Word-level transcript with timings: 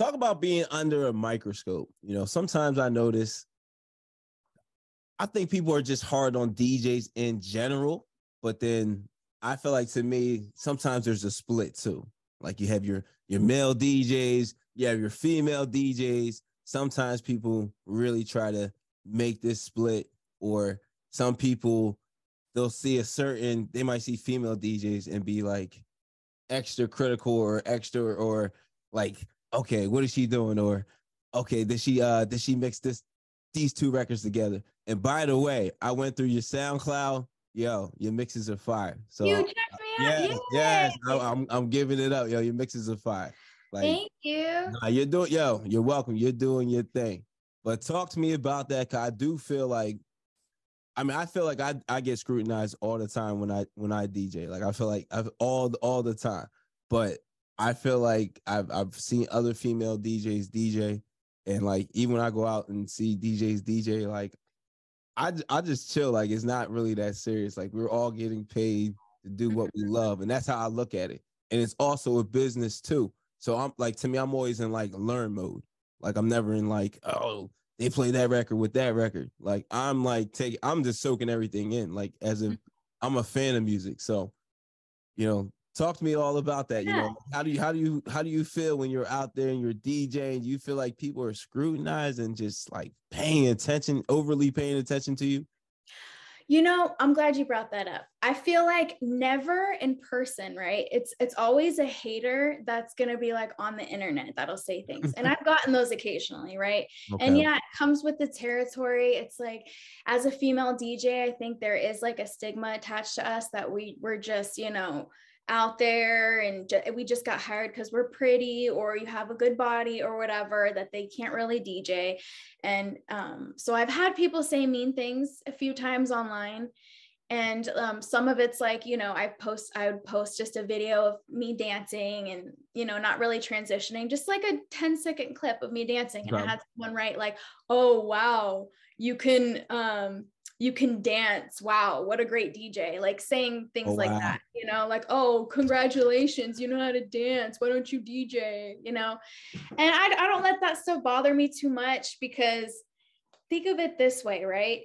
talk 0.00 0.14
about 0.14 0.40
being 0.40 0.64
under 0.70 1.08
a 1.08 1.12
microscope. 1.12 1.90
You 2.02 2.14
know, 2.14 2.24
sometimes 2.24 2.78
I 2.78 2.88
notice 2.88 3.44
I 5.18 5.26
think 5.26 5.50
people 5.50 5.74
are 5.74 5.82
just 5.82 6.02
hard 6.02 6.36
on 6.36 6.54
DJs 6.54 7.10
in 7.14 7.42
general, 7.42 8.06
but 8.42 8.58
then 8.60 9.06
I 9.42 9.56
feel 9.56 9.72
like 9.72 9.88
to 9.90 10.02
me, 10.02 10.48
sometimes 10.54 11.04
there's 11.04 11.24
a 11.24 11.30
split 11.30 11.76
too. 11.76 12.06
Like 12.40 12.60
you 12.60 12.68
have 12.68 12.84
your 12.84 13.04
your 13.28 13.40
male 13.40 13.74
DJs, 13.74 14.54
you 14.74 14.86
have 14.86 14.98
your 14.98 15.10
female 15.10 15.66
DJs. 15.66 16.40
Sometimes 16.64 17.20
people 17.20 17.70
really 17.84 18.24
try 18.24 18.50
to 18.50 18.72
make 19.04 19.42
this 19.42 19.60
split, 19.60 20.06
or 20.40 20.80
some 21.10 21.34
people 21.34 21.98
they'll 22.54 22.70
see 22.70 22.98
a 22.98 23.04
certain 23.04 23.68
they 23.72 23.82
might 23.82 24.00
see 24.00 24.16
female 24.16 24.56
DJs 24.56 25.12
and 25.12 25.26
be 25.26 25.42
like 25.42 25.84
extra 26.48 26.88
critical 26.88 27.38
or 27.38 27.60
extra 27.66 28.14
or 28.14 28.54
like 28.92 29.16
okay 29.52 29.86
what 29.86 30.04
is 30.04 30.12
she 30.12 30.26
doing 30.26 30.58
or 30.58 30.86
okay 31.34 31.64
did 31.64 31.80
she 31.80 32.00
uh 32.00 32.24
did 32.24 32.40
she 32.40 32.54
mix 32.54 32.78
this 32.80 33.02
these 33.54 33.72
two 33.72 33.90
records 33.90 34.22
together 34.22 34.62
and 34.86 35.02
by 35.02 35.26
the 35.26 35.36
way 35.36 35.70
I 35.80 35.92
went 35.92 36.16
through 36.16 36.26
your 36.26 36.42
SoundCloud 36.42 37.26
yo 37.54 37.90
your 37.98 38.12
mixes 38.12 38.48
are 38.48 38.56
fire 38.56 38.98
so 39.08 39.24
You 39.24 39.36
checked 39.36 39.48
me 39.48 40.06
out. 40.06 40.20
yes, 40.20 40.38
yes 40.52 40.92
I, 41.08 41.18
I'm 41.18 41.46
I'm 41.50 41.68
giving 41.68 41.98
it 41.98 42.12
up 42.12 42.28
yo 42.28 42.40
your 42.40 42.54
mixes 42.54 42.88
are 42.88 42.96
fire 42.96 43.34
like 43.72 43.82
Thank 43.84 44.10
you. 44.22 44.72
Nah, 44.82 44.88
you're 44.88 45.06
doing 45.06 45.30
yo, 45.30 45.62
you're 45.64 45.82
welcome. 45.82 46.16
You're 46.16 46.32
doing 46.32 46.68
your 46.68 46.82
thing. 46.82 47.24
But 47.64 47.82
talk 47.82 48.10
to 48.10 48.18
me 48.18 48.32
about 48.32 48.68
that. 48.70 48.90
Cause 48.90 48.98
I 49.00 49.10
do 49.10 49.38
feel 49.38 49.68
like 49.68 49.98
I 50.96 51.04
mean, 51.04 51.16
I 51.16 51.24
feel 51.24 51.44
like 51.44 51.60
I, 51.60 51.74
I 51.88 52.00
get 52.00 52.18
scrutinized 52.18 52.76
all 52.80 52.98
the 52.98 53.06
time 53.06 53.40
when 53.40 53.50
I 53.50 53.66
when 53.74 53.92
I 53.92 54.06
DJ. 54.06 54.48
Like 54.48 54.62
I 54.62 54.72
feel 54.72 54.86
like 54.88 55.06
I've 55.10 55.30
all 55.38 55.72
all 55.82 56.02
the 56.02 56.14
time. 56.14 56.46
But 56.88 57.18
I 57.60 57.74
feel 57.74 57.98
like 57.98 58.40
I've 58.46 58.70
I've 58.70 58.94
seen 58.94 59.26
other 59.30 59.52
female 59.52 59.98
DJs 59.98 60.46
DJ, 60.48 61.02
and 61.46 61.62
like 61.62 61.88
even 61.92 62.14
when 62.14 62.22
I 62.24 62.30
go 62.30 62.46
out 62.46 62.68
and 62.70 62.88
see 62.88 63.16
DJs 63.16 63.60
DJ, 63.60 64.08
like 64.08 64.34
I 65.18 65.32
I 65.50 65.60
just 65.60 65.92
chill. 65.92 66.10
Like 66.10 66.30
it's 66.30 66.42
not 66.42 66.70
really 66.70 66.94
that 66.94 67.16
serious. 67.16 67.58
Like 67.58 67.70
we're 67.74 67.90
all 67.90 68.10
getting 68.10 68.46
paid 68.46 68.94
to 69.24 69.28
do 69.30 69.50
what 69.50 69.68
we 69.74 69.82
mm-hmm. 69.82 69.92
love, 69.92 70.22
and 70.22 70.30
that's 70.30 70.46
how 70.46 70.56
I 70.56 70.68
look 70.68 70.94
at 70.94 71.10
it. 71.10 71.20
And 71.50 71.60
it's 71.60 71.76
also 71.78 72.18
a 72.18 72.24
business 72.24 72.80
too. 72.80 73.12
So 73.40 73.56
I'm 73.56 73.74
like 73.76 73.96
to 73.96 74.08
me, 74.08 74.16
I'm 74.16 74.34
always 74.34 74.60
in 74.60 74.72
like 74.72 74.92
learn 74.94 75.34
mode. 75.34 75.62
Like 76.00 76.16
I'm 76.16 76.28
never 76.28 76.54
in 76.54 76.70
like, 76.70 76.98
oh, 77.02 77.50
they 77.78 77.90
play 77.90 78.10
that 78.12 78.30
record 78.30 78.56
with 78.56 78.72
that 78.72 78.94
record. 78.94 79.30
Like 79.38 79.66
I'm 79.70 80.02
like 80.02 80.32
taking, 80.32 80.60
I'm 80.62 80.82
just 80.82 81.02
soaking 81.02 81.28
everything 81.28 81.72
in. 81.72 81.94
Like 81.94 82.14
as 82.22 82.40
if 82.40 82.52
mm-hmm. 82.52 83.06
I'm 83.06 83.18
a 83.18 83.22
fan 83.22 83.54
of 83.54 83.64
music. 83.64 84.00
So, 84.00 84.32
you 85.16 85.26
know, 85.26 85.52
talk 85.76 85.96
to 85.98 86.04
me 86.04 86.14
all 86.14 86.36
about 86.38 86.68
that. 86.68 86.84
You 86.84 86.92
know, 86.92 87.16
how 87.32 87.42
do 87.42 87.50
you 87.50 87.60
how 87.60 87.72
do 87.72 87.78
you 87.78 88.02
how 88.10 88.22
do 88.22 88.30
you 88.30 88.44
feel 88.44 88.76
when 88.76 88.90
you're 88.90 89.08
out 89.08 89.34
there 89.34 89.48
and 89.48 89.60
you're 89.60 89.72
DJing? 89.72 90.42
You 90.42 90.58
feel 90.58 90.76
like 90.76 90.96
people 90.96 91.22
are 91.22 91.34
scrutinized 91.34 92.18
and 92.18 92.36
just 92.36 92.70
like 92.72 92.92
paying 93.10 93.48
attention, 93.48 94.02
overly 94.08 94.50
paying 94.50 94.76
attention 94.76 95.16
to 95.16 95.26
you? 95.26 95.46
You 96.50 96.62
know, 96.62 96.96
I'm 96.98 97.14
glad 97.14 97.36
you 97.36 97.44
brought 97.44 97.70
that 97.70 97.86
up. 97.86 98.06
I 98.22 98.34
feel 98.34 98.66
like 98.66 98.98
never 99.00 99.72
in 99.80 99.98
person, 99.98 100.56
right? 100.56 100.84
It's 100.90 101.14
it's 101.20 101.36
always 101.36 101.78
a 101.78 101.84
hater 101.84 102.62
that's 102.66 102.94
going 102.94 103.08
to 103.08 103.16
be 103.16 103.32
like 103.32 103.52
on 103.60 103.76
the 103.76 103.84
internet 103.84 104.34
that'll 104.34 104.56
say 104.56 104.82
things. 104.82 105.14
And 105.16 105.28
I've 105.28 105.44
gotten 105.44 105.72
those 105.72 105.92
occasionally, 105.92 106.58
right? 106.58 106.86
And 107.20 107.38
yeah, 107.38 107.54
it 107.54 107.62
comes 107.78 108.02
with 108.02 108.18
the 108.18 108.26
territory. 108.26 109.10
It's 109.10 109.38
like 109.38 109.64
as 110.06 110.26
a 110.26 110.30
female 110.32 110.76
DJ, 110.76 111.22
I 111.22 111.30
think 111.30 111.60
there 111.60 111.76
is 111.76 112.02
like 112.02 112.18
a 112.18 112.26
stigma 112.26 112.72
attached 112.74 113.14
to 113.14 113.28
us 113.30 113.46
that 113.52 113.70
we 113.70 113.96
we're 114.00 114.18
just, 114.18 114.58
you 114.58 114.70
know, 114.70 115.08
out 115.50 115.78
there 115.78 116.40
and 116.40 116.68
ju- 116.68 116.80
we 116.94 117.04
just 117.04 117.24
got 117.24 117.40
hired 117.40 117.72
because 117.72 117.90
we're 117.90 118.08
pretty 118.08 118.70
or 118.70 118.96
you 118.96 119.04
have 119.04 119.30
a 119.30 119.34
good 119.34 119.58
body 119.58 120.02
or 120.02 120.16
whatever 120.16 120.70
that 120.74 120.92
they 120.92 121.06
can't 121.06 121.34
really 121.34 121.60
DJ. 121.60 122.18
And 122.62 122.98
um, 123.10 123.54
so 123.56 123.74
I've 123.74 123.90
had 123.90 124.14
people 124.14 124.42
say 124.42 124.64
mean 124.66 124.94
things 124.94 125.42
a 125.46 125.52
few 125.52 125.74
times 125.74 126.12
online. 126.12 126.68
And 127.30 127.68
um, 127.76 128.02
some 128.02 128.26
of 128.26 128.40
it's 128.40 128.60
like, 128.60 128.84
you 128.84 128.96
know, 128.96 129.12
I 129.12 129.28
post, 129.28 129.70
I 129.76 129.92
would 129.92 130.04
post 130.04 130.36
just 130.36 130.56
a 130.56 130.64
video 130.64 131.04
of 131.06 131.16
me 131.30 131.54
dancing 131.54 132.30
and, 132.30 132.52
you 132.74 132.84
know, 132.84 132.98
not 132.98 133.20
really 133.20 133.38
transitioning, 133.38 134.10
just 134.10 134.26
like 134.26 134.42
a 134.42 134.58
10 134.72 134.96
second 134.96 135.36
clip 135.36 135.62
of 135.62 135.70
me 135.70 135.84
dancing. 135.84 136.26
And 136.26 136.36
I 136.36 136.44
had 136.44 136.60
someone 136.74 136.94
write 136.94 137.18
like, 137.18 137.38
oh, 137.68 138.00
wow, 138.00 138.66
you 138.98 139.14
can, 139.14 139.62
um, 139.70 140.24
you 140.58 140.72
can 140.72 141.02
dance. 141.02 141.62
Wow, 141.62 142.02
what 142.02 142.20
a 142.20 142.24
great 142.24 142.54
DJ. 142.54 143.00
Like 143.00 143.20
saying 143.20 143.70
things 143.74 143.90
Oh, 143.90 143.94
like 143.94 144.10
wow. 144.10 144.18
that, 144.18 144.40
you 144.54 144.66
know, 144.66 144.88
like, 144.88 145.06
oh, 145.08 145.48
congratulations, 145.50 146.60
you 146.60 146.66
know 146.68 146.78
how 146.78 146.92
to 146.92 147.06
dance. 147.06 147.56
Why 147.60 147.68
don't 147.68 147.90
you 147.90 148.00
DJ? 148.00 148.74
You 148.82 148.92
know, 148.92 149.16
and 149.54 149.94
I, 149.94 150.06
I 150.18 150.26
don't 150.26 150.42
let 150.42 150.60
that 150.60 150.78
stuff 150.78 151.02
bother 151.02 151.32
me 151.32 151.48
too 151.48 151.70
much 151.70 152.18
because 152.20 152.74
think 153.48 153.66
of 153.68 153.78
it 153.78 153.98
this 153.98 154.22
way, 154.22 154.44
right? 154.44 154.82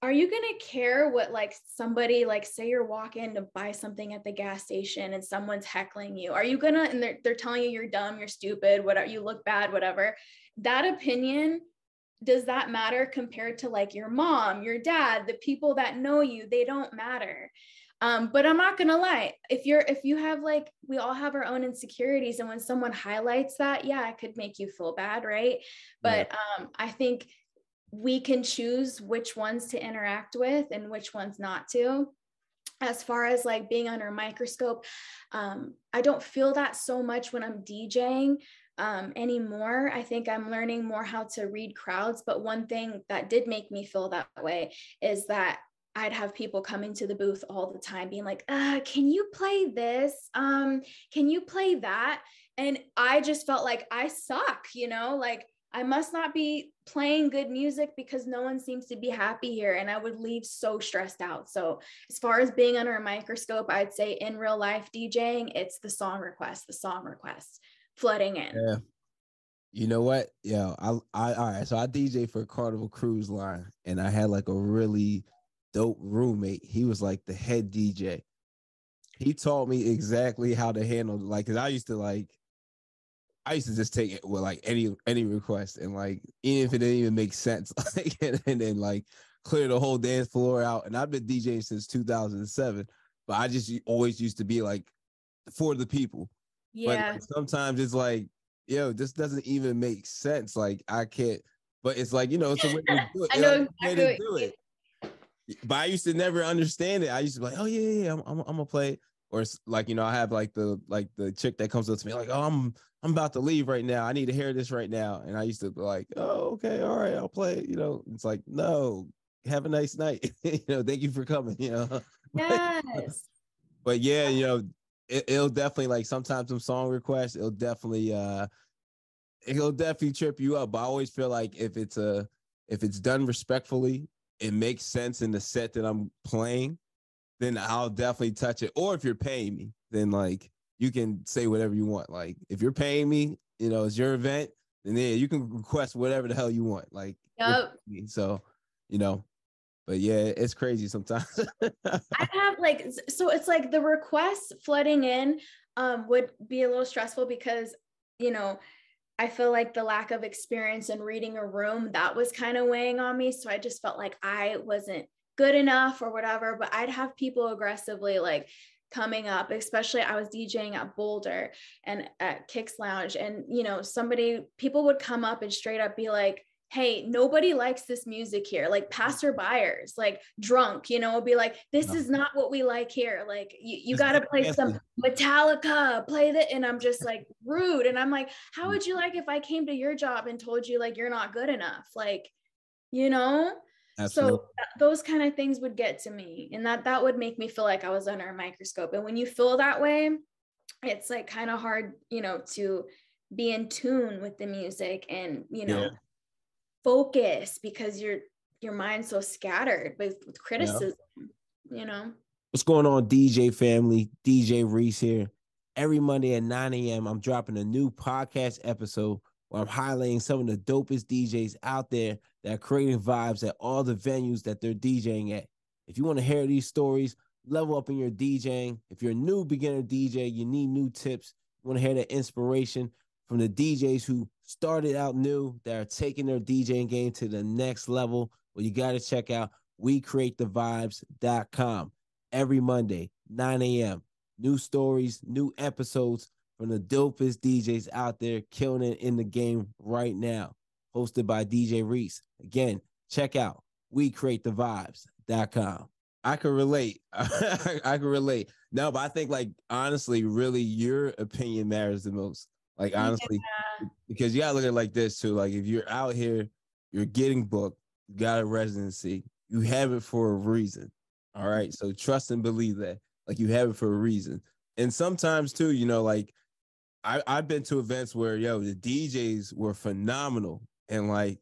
Are 0.00 0.12
you 0.12 0.30
going 0.30 0.42
to 0.42 0.64
care 0.64 1.10
what 1.10 1.32
like 1.32 1.54
somebody 1.74 2.24
like 2.24 2.46
say 2.46 2.68
you're 2.68 2.86
walking 2.86 3.34
to 3.34 3.48
buy 3.52 3.72
something 3.72 4.14
at 4.14 4.22
the 4.22 4.32
gas 4.32 4.62
station 4.62 5.12
and 5.12 5.24
someone's 5.24 5.66
heckling 5.66 6.16
you? 6.16 6.32
Are 6.32 6.44
you 6.44 6.56
going 6.56 6.74
to 6.74 6.82
and 6.82 7.02
they're 7.02 7.18
they're 7.24 7.34
telling 7.34 7.64
you 7.64 7.70
you're 7.70 7.88
dumb, 7.88 8.18
you're 8.18 8.28
stupid, 8.28 8.84
whatever, 8.84 9.06
you 9.06 9.20
look 9.20 9.44
bad, 9.44 9.72
whatever. 9.72 10.16
That 10.58 10.84
opinion 10.84 11.62
does 12.22 12.44
that 12.46 12.70
matter 12.70 13.06
compared 13.06 13.58
to 13.58 13.68
like 13.68 13.94
your 13.94 14.08
mom, 14.08 14.62
your 14.62 14.78
dad, 14.78 15.26
the 15.26 15.34
people 15.34 15.74
that 15.76 15.96
know 15.96 16.20
you? 16.20 16.48
They 16.48 16.64
don't 16.64 16.92
matter. 16.92 17.50
Um, 18.00 18.30
but 18.32 18.46
I'm 18.46 18.56
not 18.56 18.78
gonna 18.78 18.96
lie. 18.96 19.34
If 19.50 19.66
you're 19.66 19.80
if 19.80 20.04
you 20.04 20.16
have 20.16 20.40
like 20.40 20.70
we 20.86 20.98
all 20.98 21.14
have 21.14 21.34
our 21.34 21.44
own 21.44 21.64
insecurities, 21.64 22.38
and 22.38 22.48
when 22.48 22.60
someone 22.60 22.92
highlights 22.92 23.56
that, 23.56 23.84
yeah, 23.84 24.08
it 24.08 24.18
could 24.18 24.36
make 24.36 24.60
you 24.60 24.70
feel 24.70 24.94
bad, 24.94 25.24
right? 25.24 25.58
But 26.02 26.30
um, 26.32 26.68
I 26.76 26.88
think 26.88 27.26
we 27.90 28.20
can 28.20 28.42
choose 28.42 29.00
which 29.00 29.36
ones 29.36 29.66
to 29.66 29.84
interact 29.84 30.36
with 30.38 30.66
and 30.70 30.90
which 30.90 31.14
ones 31.14 31.38
not 31.38 31.68
to. 31.68 32.08
As 32.80 33.02
far 33.02 33.26
as 33.26 33.44
like 33.44 33.68
being 33.68 33.88
under 33.88 34.06
a 34.06 34.12
microscope, 34.12 34.84
um, 35.32 35.74
I 35.92 36.00
don't 36.00 36.22
feel 36.22 36.54
that 36.54 36.76
so 36.76 37.02
much 37.02 37.32
when 37.32 37.42
I'm 37.42 37.64
DJing 37.64 38.36
um, 38.78 39.12
anymore. 39.16 39.90
I 39.92 40.02
think 40.02 40.28
I'm 40.28 40.50
learning 40.50 40.84
more 40.84 41.02
how 41.02 41.24
to 41.34 41.46
read 41.46 41.74
crowds. 41.74 42.22
But 42.24 42.44
one 42.44 42.66
thing 42.66 43.02
that 43.08 43.28
did 43.28 43.46
make 43.46 43.70
me 43.70 43.84
feel 43.84 44.08
that 44.10 44.28
way 44.40 44.72
is 45.02 45.26
that 45.26 45.58
I'd 45.96 46.12
have 46.12 46.34
people 46.34 46.60
coming 46.60 46.94
to 46.94 47.08
the 47.08 47.16
booth 47.16 47.44
all 47.50 47.72
the 47.72 47.80
time 47.80 48.08
being 48.08 48.24
like, 48.24 48.44
uh, 48.48 48.78
can 48.84 49.08
you 49.08 49.28
play 49.32 49.66
this? 49.74 50.30
Um, 50.34 50.82
can 51.12 51.28
you 51.28 51.40
play 51.40 51.74
that? 51.76 52.22
And 52.56 52.78
I 52.96 53.20
just 53.20 53.46
felt 53.46 53.64
like 53.64 53.86
I 53.90 54.06
suck, 54.06 54.68
you 54.74 54.86
know, 54.86 55.16
like 55.16 55.44
I 55.72 55.82
must 55.82 56.12
not 56.12 56.32
be 56.32 56.72
playing 56.86 57.28
good 57.28 57.50
music 57.50 57.90
because 57.96 58.26
no 58.26 58.42
one 58.42 58.58
seems 58.58 58.86
to 58.86 58.96
be 58.96 59.10
happy 59.10 59.52
here. 59.52 59.74
And 59.74 59.90
I 59.90 59.98
would 59.98 60.18
leave 60.18 60.44
so 60.44 60.78
stressed 60.78 61.20
out. 61.20 61.50
So, 61.50 61.80
as 62.10 62.18
far 62.18 62.40
as 62.40 62.50
being 62.50 62.76
under 62.76 62.96
a 62.96 63.00
microscope, 63.00 63.66
I'd 63.70 63.92
say 63.92 64.12
in 64.12 64.38
real 64.38 64.56
life 64.56 64.88
DJing, 64.94 65.52
it's 65.54 65.78
the 65.78 65.90
song 65.90 66.20
request, 66.20 66.66
the 66.66 66.72
song 66.72 67.04
request 67.04 67.60
flooding 67.96 68.36
in. 68.36 68.52
Yeah. 68.54 68.76
You 69.72 69.86
know 69.86 70.00
what? 70.00 70.28
Yeah, 70.42 70.74
I 70.78 70.98
I 71.12 71.34
all 71.34 71.50
right. 71.50 71.68
So 71.68 71.76
I 71.76 71.86
DJ 71.86 72.28
for 72.30 72.46
Carnival 72.46 72.88
Cruise 72.88 73.28
Line, 73.28 73.66
and 73.84 74.00
I 74.00 74.08
had 74.08 74.30
like 74.30 74.48
a 74.48 74.54
really 74.54 75.24
dope 75.74 75.98
roommate. 76.00 76.64
He 76.64 76.86
was 76.86 77.02
like 77.02 77.20
the 77.26 77.34
head 77.34 77.70
DJ. 77.70 78.22
He 79.18 79.34
taught 79.34 79.68
me 79.68 79.90
exactly 79.90 80.54
how 80.54 80.72
to 80.72 80.86
handle 80.86 81.18
like 81.18 81.44
because 81.44 81.58
I 81.58 81.68
used 81.68 81.88
to 81.88 81.96
like 81.96 82.28
I 83.48 83.54
used 83.54 83.68
to 83.68 83.74
just 83.74 83.94
take 83.94 84.12
it 84.12 84.20
with 84.24 84.42
like 84.42 84.60
any 84.62 84.94
any 85.06 85.24
request 85.24 85.78
and 85.78 85.94
like 85.94 86.20
even 86.42 86.66
if 86.66 86.74
it 86.74 86.78
didn't 86.80 86.96
even 86.96 87.14
make 87.14 87.32
sense, 87.32 87.72
like 87.96 88.14
and, 88.20 88.42
and 88.46 88.60
then 88.60 88.78
like 88.78 89.06
clear 89.44 89.68
the 89.68 89.80
whole 89.80 89.96
dance 89.96 90.28
floor 90.28 90.62
out. 90.62 90.84
And 90.84 90.94
I've 90.94 91.10
been 91.10 91.24
DJing 91.24 91.64
since 91.64 91.86
2007, 91.86 92.86
but 93.26 93.34
I 93.34 93.48
just 93.48 93.72
always 93.86 94.20
used 94.20 94.36
to 94.38 94.44
be 94.44 94.60
like 94.60 94.90
for 95.56 95.74
the 95.74 95.86
people. 95.86 96.28
But 96.84 96.98
Yeah. 96.98 97.12
like, 97.12 97.22
sometimes 97.22 97.80
it's 97.80 97.94
like, 97.94 98.26
yo, 98.66 98.92
this 98.92 99.12
doesn't 99.12 99.46
even 99.46 99.80
make 99.80 100.04
sense. 100.06 100.54
Like 100.54 100.82
I 100.86 101.06
can't, 101.06 101.40
but 101.82 101.96
it's 101.96 102.12
like, 102.12 102.30
you 102.30 102.36
know, 102.36 102.52
it's 102.52 102.64
a 102.64 102.74
way 102.74 102.82
to 102.82 102.98
do 103.14 103.24
it. 103.24 103.30
I 103.32 103.38
know 103.38 103.52
it's 103.52 103.70
a 103.82 103.94
to 103.96 104.16
do 104.18 104.36
you 104.36 104.36
it. 104.36 104.54
But 105.64 105.76
I 105.76 105.84
used 105.86 106.04
to 106.04 106.12
never 106.12 106.44
understand 106.44 107.02
it. 107.02 107.08
I 107.08 107.20
used 107.20 107.36
to 107.36 107.40
be 107.40 107.46
like, 107.46 107.58
oh 107.58 107.64
yeah, 107.64 107.80
yeah, 107.80 108.04
yeah 108.04 108.12
I'm, 108.12 108.20
I'm, 108.26 108.40
I'm 108.40 108.44
gonna 108.44 108.66
play. 108.66 108.98
Or 109.30 109.42
it's 109.42 109.58
like, 109.66 109.88
you 109.88 109.94
know, 109.94 110.04
I 110.04 110.14
have 110.14 110.32
like 110.32 110.54
the 110.54 110.80
like 110.88 111.08
the 111.16 111.30
chick 111.32 111.58
that 111.58 111.70
comes 111.70 111.90
up 111.90 111.98
to 111.98 112.06
me 112.06 112.14
like, 112.14 112.30
oh, 112.30 112.42
I'm 112.42 112.74
I'm 113.02 113.12
about 113.12 113.32
to 113.34 113.40
leave 113.40 113.68
right 113.68 113.84
now. 113.84 114.06
I 114.06 114.12
need 114.12 114.26
to 114.26 114.32
hear 114.32 114.52
this 114.52 114.70
right 114.70 114.90
now. 114.90 115.22
And 115.26 115.36
I 115.36 115.42
used 115.42 115.60
to 115.60 115.70
be 115.70 115.80
like, 115.80 116.06
oh, 116.16 116.52
okay, 116.52 116.82
all 116.82 116.98
right, 116.98 117.14
I'll 117.14 117.28
play. 117.28 117.64
You 117.68 117.76
know, 117.76 118.02
it's 118.12 118.24
like, 118.24 118.40
no, 118.46 119.08
have 119.46 119.66
a 119.66 119.68
nice 119.68 119.96
night. 119.96 120.32
you 120.42 120.60
know, 120.68 120.82
thank 120.82 121.02
you 121.02 121.10
for 121.10 121.24
coming. 121.24 121.56
You 121.58 121.70
know. 121.72 122.00
Yes. 122.34 123.24
but 123.84 124.00
yeah, 124.00 124.28
you 124.28 124.46
know, 124.46 124.62
it, 125.08 125.24
it'll 125.28 125.48
definitely 125.48 125.86
like 125.86 126.04
sometimes 126.04 126.50
some 126.50 126.60
song 126.60 126.90
requests, 126.90 127.36
it'll 127.36 127.50
definitely 127.50 128.12
uh 128.12 128.46
it'll 129.46 129.72
definitely 129.72 130.12
trip 130.12 130.38
you 130.38 130.56
up. 130.56 130.72
But 130.72 130.78
I 130.78 130.82
always 130.82 131.10
feel 131.10 131.30
like 131.30 131.56
if 131.56 131.78
it's 131.78 131.96
a 131.96 132.28
if 132.68 132.82
it's 132.82 133.00
done 133.00 133.24
respectfully, 133.24 134.08
it 134.40 134.52
makes 134.52 134.84
sense 134.84 135.22
in 135.22 135.30
the 135.30 135.40
set 135.40 135.72
that 135.72 135.86
I'm 135.86 136.10
playing, 136.24 136.78
then 137.40 137.58
I'll 137.58 137.90
definitely 137.90 138.32
touch 138.32 138.62
it. 138.62 138.72
Or 138.74 138.94
if 138.94 139.04
you're 139.04 139.14
paying 139.14 139.56
me, 139.56 139.72
then 139.90 140.10
like 140.10 140.50
you 140.78 140.90
can 140.90 141.24
say 141.26 141.46
whatever 141.46 141.74
you 141.74 141.86
want. 141.86 142.10
Like 142.10 142.36
if 142.48 142.62
you're 142.62 142.72
paying 142.72 143.08
me, 143.08 143.36
you 143.58 143.68
know, 143.70 143.84
it's 143.84 143.98
your 143.98 144.14
event, 144.14 144.50
then 144.84 144.96
yeah, 144.96 145.14
you 145.14 145.28
can 145.28 145.48
request 145.48 145.96
whatever 145.96 146.28
the 146.28 146.34
hell 146.34 146.50
you 146.50 146.64
want. 146.64 146.92
Like 146.92 147.16
Yep. 147.38 147.74
so, 148.06 148.42
you 148.88 148.98
know, 148.98 149.24
but 149.86 149.98
yeah, 149.98 150.32
it's 150.36 150.54
crazy 150.54 150.88
sometimes. 150.88 151.40
I 151.62 152.00
have 152.32 152.58
like 152.58 152.86
so 153.08 153.30
it's 153.30 153.48
like 153.48 153.70
the 153.70 153.80
requests 153.80 154.52
flooding 154.64 155.04
in 155.04 155.40
um 155.76 156.06
would 156.08 156.30
be 156.46 156.62
a 156.62 156.68
little 156.68 156.84
stressful 156.84 157.26
because 157.26 157.74
you 158.18 158.30
know 158.30 158.58
I 159.18 159.28
feel 159.28 159.50
like 159.50 159.74
the 159.74 159.82
lack 159.82 160.10
of 160.10 160.24
experience 160.24 160.90
in 160.90 161.00
reading 161.00 161.38
a 161.38 161.46
room 161.46 161.90
that 161.92 162.14
was 162.14 162.32
kind 162.32 162.56
of 162.56 162.66
weighing 162.66 163.00
on 163.00 163.16
me 163.16 163.32
so 163.32 163.48
I 163.48 163.58
just 163.58 163.80
felt 163.80 163.96
like 163.96 164.16
I 164.22 164.58
wasn't 164.58 165.06
good 165.38 165.54
enough 165.54 166.02
or 166.02 166.12
whatever 166.12 166.56
but 166.58 166.68
I'd 166.74 166.90
have 166.90 167.16
people 167.16 167.48
aggressively 167.48 168.18
like 168.18 168.48
coming 168.90 169.28
up 169.28 169.50
especially 169.50 170.02
I 170.02 170.16
was 170.16 170.28
DJing 170.28 170.74
at 170.74 170.96
Boulder 170.96 171.52
and 171.84 172.10
at 172.20 172.48
Kicks 172.48 172.74
Lounge 172.78 173.16
and 173.16 173.44
you 173.48 173.62
know 173.62 173.80
somebody 173.80 174.40
people 174.58 174.84
would 174.86 174.98
come 174.98 175.24
up 175.24 175.42
and 175.42 175.52
straight 175.52 175.80
up 175.80 175.96
be 175.96 176.10
like 176.10 176.44
hey 176.70 177.06
nobody 177.06 177.54
likes 177.54 177.82
this 177.82 178.06
music 178.06 178.46
here. 178.46 178.68
Like 178.68 178.90
passer 178.90 179.32
buyers 179.32 179.94
like 179.96 180.20
drunk 180.38 180.90
you 180.90 180.98
know 180.98 181.14
will 181.14 181.22
be 181.22 181.34
like 181.36 181.56
this 181.72 181.88
No. 181.88 181.94
is 181.94 182.10
not 182.10 182.30
what 182.34 182.50
we 182.50 182.62
like 182.62 182.90
here. 182.90 183.24
Like 183.26 183.54
you, 183.60 183.78
you 183.84 183.96
got 183.96 184.12
to 184.12 184.20
play 184.20 184.42
fancy. 184.42 184.56
some 184.56 184.80
metallica 185.02 186.06
play 186.06 186.32
that 186.32 186.52
and 186.52 186.66
i'm 186.66 186.80
just 186.80 187.04
like 187.04 187.24
rude 187.46 187.86
and 187.86 187.96
i'm 187.96 188.10
like 188.10 188.28
how 188.52 188.64
mm. 188.64 188.70
would 188.70 188.84
you 188.84 188.96
like 188.96 189.14
if 189.14 189.28
i 189.28 189.38
came 189.38 189.64
to 189.64 189.72
your 189.72 189.94
job 189.94 190.26
and 190.26 190.40
told 190.40 190.66
you 190.66 190.80
like 190.80 190.96
you're 190.96 191.08
not 191.08 191.32
good 191.32 191.48
enough? 191.48 191.86
Like 191.94 192.28
you 192.90 193.08
know 193.10 193.52
Absolutely. 193.98 194.38
so 194.38 194.44
th- 194.56 194.68
those 194.78 195.02
kind 195.02 195.22
of 195.22 195.34
things 195.34 195.58
would 195.60 195.76
get 195.76 195.98
to 196.00 196.10
me 196.10 196.48
and 196.52 196.64
that 196.66 196.84
that 196.84 197.02
would 197.02 197.18
make 197.18 197.38
me 197.38 197.48
feel 197.48 197.64
like 197.64 197.84
i 197.84 197.90
was 197.90 198.06
under 198.08 198.28
a 198.28 198.34
microscope 198.34 198.92
and 198.92 199.04
when 199.04 199.16
you 199.16 199.26
feel 199.26 199.56
that 199.56 199.80
way 199.80 200.10
it's 200.84 201.10
like 201.10 201.26
kind 201.26 201.50
of 201.50 201.60
hard 201.60 201.94
you 202.10 202.20
know 202.22 202.40
to 202.52 202.84
be 203.34 203.52
in 203.52 203.68
tune 203.68 204.20
with 204.22 204.38
the 204.38 204.46
music 204.46 205.04
and 205.10 205.44
you 205.50 205.66
know 205.66 205.82
Yeah. 205.82 205.88
focus 206.84 207.58
because 207.62 208.00
your 208.00 208.18
your 208.60 208.72
mind's 208.72 209.08
so 209.08 209.20
scattered 209.20 209.96
with, 209.98 210.16
with 210.26 210.40
criticism 210.42 210.96
you 211.70 211.84
know 211.84 212.12
What's 212.50 212.62
going 212.62 212.86
on, 212.86 213.06
DJ 213.08 213.54
family? 213.54 214.08
DJ 214.26 214.64
Reese 214.66 215.00
here. 215.00 215.30
Every 215.76 216.00
Monday 216.00 216.34
at 216.34 216.42
9 216.42 216.72
a.m., 216.72 217.06
I'm 217.06 217.20
dropping 217.20 217.58
a 217.58 217.62
new 217.64 217.90
podcast 217.90 218.60
episode 218.64 219.20
where 219.48 219.62
I'm 219.62 219.68
highlighting 219.68 220.20
some 220.20 220.40
of 220.40 220.46
the 220.46 220.56
dopest 220.56 221.06
DJs 221.06 221.56
out 221.62 221.90
there 221.90 222.18
that 222.44 222.54
are 222.54 222.58
creating 222.58 223.00
vibes 223.00 223.46
at 223.46 223.56
all 223.58 223.82
the 223.82 223.94
venues 223.94 224.42
that 224.44 224.60
they're 224.60 224.74
DJing 224.74 225.36
at. 225.36 225.46
If 225.86 225.96
you 225.96 226.04
want 226.04 226.18
to 226.18 226.24
hear 226.24 226.46
these 226.46 226.66
stories, 226.66 227.16
level 227.46 227.76
up 227.76 227.88
in 227.88 227.98
your 227.98 228.10
DJing. 228.10 228.78
If 228.90 229.02
you're 229.02 229.12
a 229.12 229.14
new 229.14 229.44
beginner 229.44 229.82
DJ, 229.82 230.32
you 230.32 230.44
need 230.44 230.68
new 230.68 230.90
tips. 230.90 231.34
You 231.62 231.68
want 231.68 231.80
to 231.80 231.86
hear 231.86 231.94
that 231.94 232.12
inspiration 232.12 232.90
from 233.26 233.38
the 233.38 233.48
DJs 233.48 234.04
who 234.04 234.28
started 234.42 234.96
out 234.96 235.16
new 235.16 235.58
that 235.64 235.80
are 235.80 235.84
taking 235.84 236.26
their 236.26 236.40
DJing 236.40 236.88
game 236.88 237.12
to 237.12 237.28
the 237.28 237.42
next 237.42 237.88
level. 237.88 238.30
Well, 238.54 238.64
you 238.64 238.70
got 238.70 238.92
to 238.92 239.00
check 239.00 239.30
out 239.30 239.50
WeCreateTheVibes.com 239.82 241.92
every 242.32 242.60
Monday, 242.60 243.10
9 243.30 243.62
a.m. 243.62 244.02
New 244.38 244.58
stories, 244.58 245.20
new 245.26 245.54
episodes 245.58 246.30
from 246.58 246.68
the 246.68 246.80
dopest 246.80 247.38
DJs 247.38 247.88
out 247.92 248.18
there 248.18 248.42
killing 248.50 248.82
it 248.82 248.98
in 249.00 249.16
the 249.16 249.24
game 249.24 249.68
right 249.78 250.14
now. 250.14 250.52
Hosted 250.94 251.26
by 251.26 251.44
DJ 251.44 251.88
Reese. 251.88 252.20
Again, 252.42 252.80
check 253.08 253.36
out 253.36 253.62
WeCreateTheVibes.com. 253.94 255.88
I 256.24 256.36
can 256.36 256.50
relate. 256.50 257.00
I 257.12 257.96
can 257.98 258.04
relate. 258.04 258.50
No, 258.72 258.90
but 258.90 258.98
I 259.00 259.08
think 259.08 259.30
like 259.30 259.50
honestly, 259.70 260.24
really 260.24 260.60
your 260.60 261.14
opinion 261.18 261.68
matters 261.68 262.04
the 262.04 262.12
most. 262.12 262.48
Like 262.76 262.96
honestly, 262.96 263.40
because 264.08 264.34
you 264.34 264.40
gotta 264.40 264.54
look 264.54 264.64
at 264.64 264.68
it 264.68 264.72
like 264.72 264.92
this 264.92 265.18
too. 265.18 265.34
Like 265.34 265.52
if 265.52 265.66
you're 265.66 265.88
out 265.88 266.14
here, 266.14 266.48
you're 266.92 267.04
getting 267.04 267.44
booked, 267.44 267.80
you 268.08 268.16
got 268.18 268.40
a 268.40 268.44
residency, 268.44 269.24
you 269.48 269.60
have 269.60 269.92
it 269.92 270.02
for 270.02 270.30
a 270.30 270.34
reason. 270.34 270.90
All 271.34 271.48
right. 271.48 271.72
So 271.72 271.92
trust 271.92 272.30
and 272.30 272.42
believe 272.42 272.76
that. 272.78 272.98
Like 273.26 273.38
you 273.38 273.48
have 273.48 273.70
it 273.70 273.76
for 273.76 273.92
a 273.92 273.98
reason. 273.98 274.40
And 274.76 274.92
sometimes 274.92 275.52
too, 275.52 275.72
you 275.72 275.86
know, 275.86 276.02
like 276.02 276.32
I, 277.04 277.22
I've 277.26 277.48
been 277.48 277.62
to 277.64 277.78
events 277.78 278.14
where 278.14 278.36
yo, 278.36 278.58
the 278.60 278.74
DJs 278.74 279.54
were 279.56 279.74
phenomenal 279.74 280.62
and 280.88 281.08
like 281.08 281.38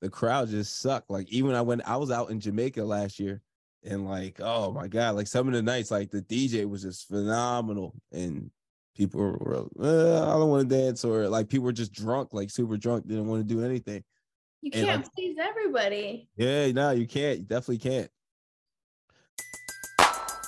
the 0.00 0.08
crowd 0.08 0.48
just 0.48 0.80
sucked. 0.80 1.10
Like 1.10 1.28
even 1.30 1.54
I 1.54 1.62
went, 1.62 1.82
I 1.86 1.96
was 1.96 2.10
out 2.10 2.30
in 2.30 2.40
Jamaica 2.40 2.82
last 2.82 3.18
year 3.18 3.42
and 3.84 4.08
like, 4.08 4.40
oh 4.40 4.72
my 4.72 4.88
God, 4.88 5.16
like 5.16 5.26
some 5.26 5.46
of 5.48 5.54
the 5.54 5.62
nights, 5.62 5.90
like 5.90 6.10
the 6.10 6.22
DJ 6.22 6.68
was 6.68 6.82
just 6.82 7.08
phenomenal 7.08 7.94
and 8.12 8.50
people 8.96 9.20
were, 9.20 9.66
uh, 9.80 10.22
I 10.28 10.38
don't 10.38 10.50
want 10.50 10.68
to 10.68 10.76
dance 10.76 11.04
or 11.04 11.28
like 11.28 11.48
people 11.48 11.64
were 11.64 11.72
just 11.72 11.92
drunk, 11.92 12.32
like 12.32 12.50
super 12.50 12.76
drunk, 12.76 13.06
didn't 13.06 13.26
want 13.26 13.46
to 13.46 13.54
do 13.54 13.64
anything. 13.64 14.02
you 14.62 14.70
And, 14.74 14.86
can't 14.86 15.02
like- 15.02 15.14
please 15.14 15.36
everybody 15.40 16.28
Yeah, 16.36 16.70
no, 16.72 16.90
you 16.90 17.06
can't. 17.06 17.38
You 17.40 17.44
definitely 17.44 17.78
can't. 17.78 18.10